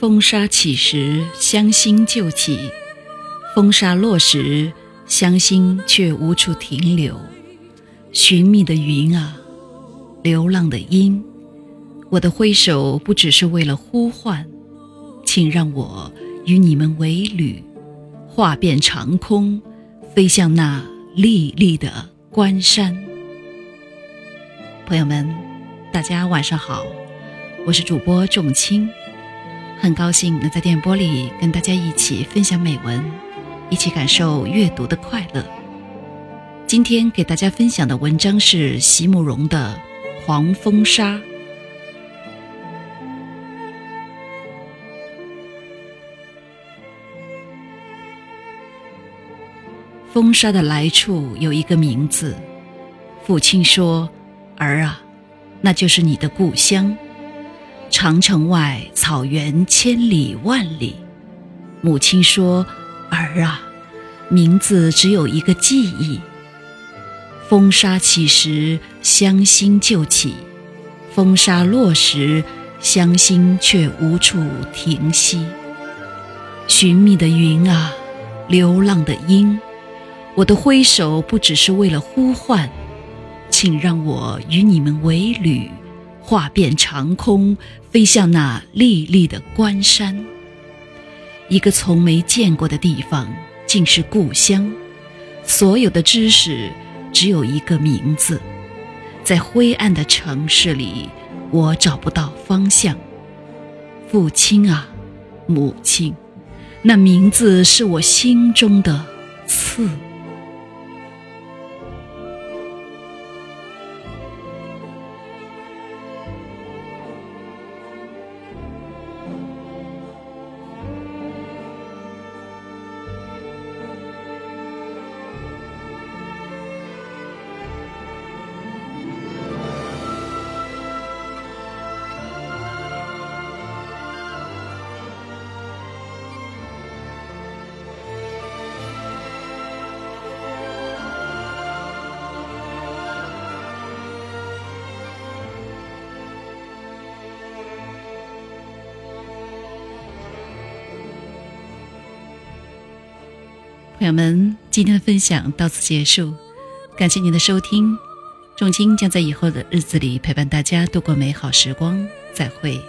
[0.00, 2.56] 风沙起时，乡心就起；
[3.54, 4.72] 风沙落时，
[5.06, 7.14] 乡心却无处停留。
[8.10, 9.36] 寻觅的云啊，
[10.22, 11.22] 流浪的鹰，
[12.08, 14.48] 我的挥手不只是为了呼唤，
[15.26, 16.10] 请让我
[16.46, 17.62] 与你们为侣，
[18.26, 19.60] 化遍长空，
[20.14, 20.82] 飞向那
[21.14, 22.96] 历历的关山。
[24.86, 25.28] 朋友们，
[25.92, 26.86] 大家晚上好，
[27.66, 28.88] 我是主播仲青。
[29.82, 33.02] 很高兴能在电波里跟大家一起分享美文，
[33.70, 35.42] 一起感受阅读的快乐。
[36.66, 39.80] 今天给大家分享的文章是席慕容的
[40.26, 41.14] 《黄风沙》。
[50.12, 52.36] 风沙的来处有一个名字，
[53.24, 54.10] 父亲说
[54.58, 55.00] ：“儿啊，
[55.62, 56.94] 那就是你的故乡。”
[57.90, 60.94] 长城外，草原千里万里。
[61.80, 62.64] 母亲说
[63.10, 63.60] ：“儿啊，
[64.28, 66.20] 名字只有一个记忆。
[67.48, 70.30] 风沙起时，乡心就起；
[71.12, 72.44] 风沙落时，
[72.80, 74.40] 乡心却无处
[74.72, 75.44] 停息。
[76.68, 77.92] 寻觅的云啊，
[78.46, 79.58] 流浪的鹰，
[80.36, 82.70] 我的挥手不只是为了呼唤，
[83.50, 85.68] 请让我与你们为侣。”
[86.30, 87.56] 化遍长空，
[87.90, 90.24] 飞向那历历的关山。
[91.48, 93.28] 一个从没见过的地方，
[93.66, 94.72] 竟是故乡。
[95.42, 96.70] 所有的知识，
[97.12, 98.40] 只有一个名字。
[99.24, 101.08] 在灰暗的城市里，
[101.50, 102.96] 我找不到方向。
[104.08, 104.86] 父亲啊，
[105.48, 106.14] 母亲，
[106.80, 109.04] 那名字是我心中的
[109.48, 109.90] 刺。
[154.00, 156.32] 朋友们，今天的分享到此结束，
[156.96, 157.98] 感谢您的收听。
[158.56, 162.80] 重金将在以后的日子里陪伴大家度过美好时光，再会。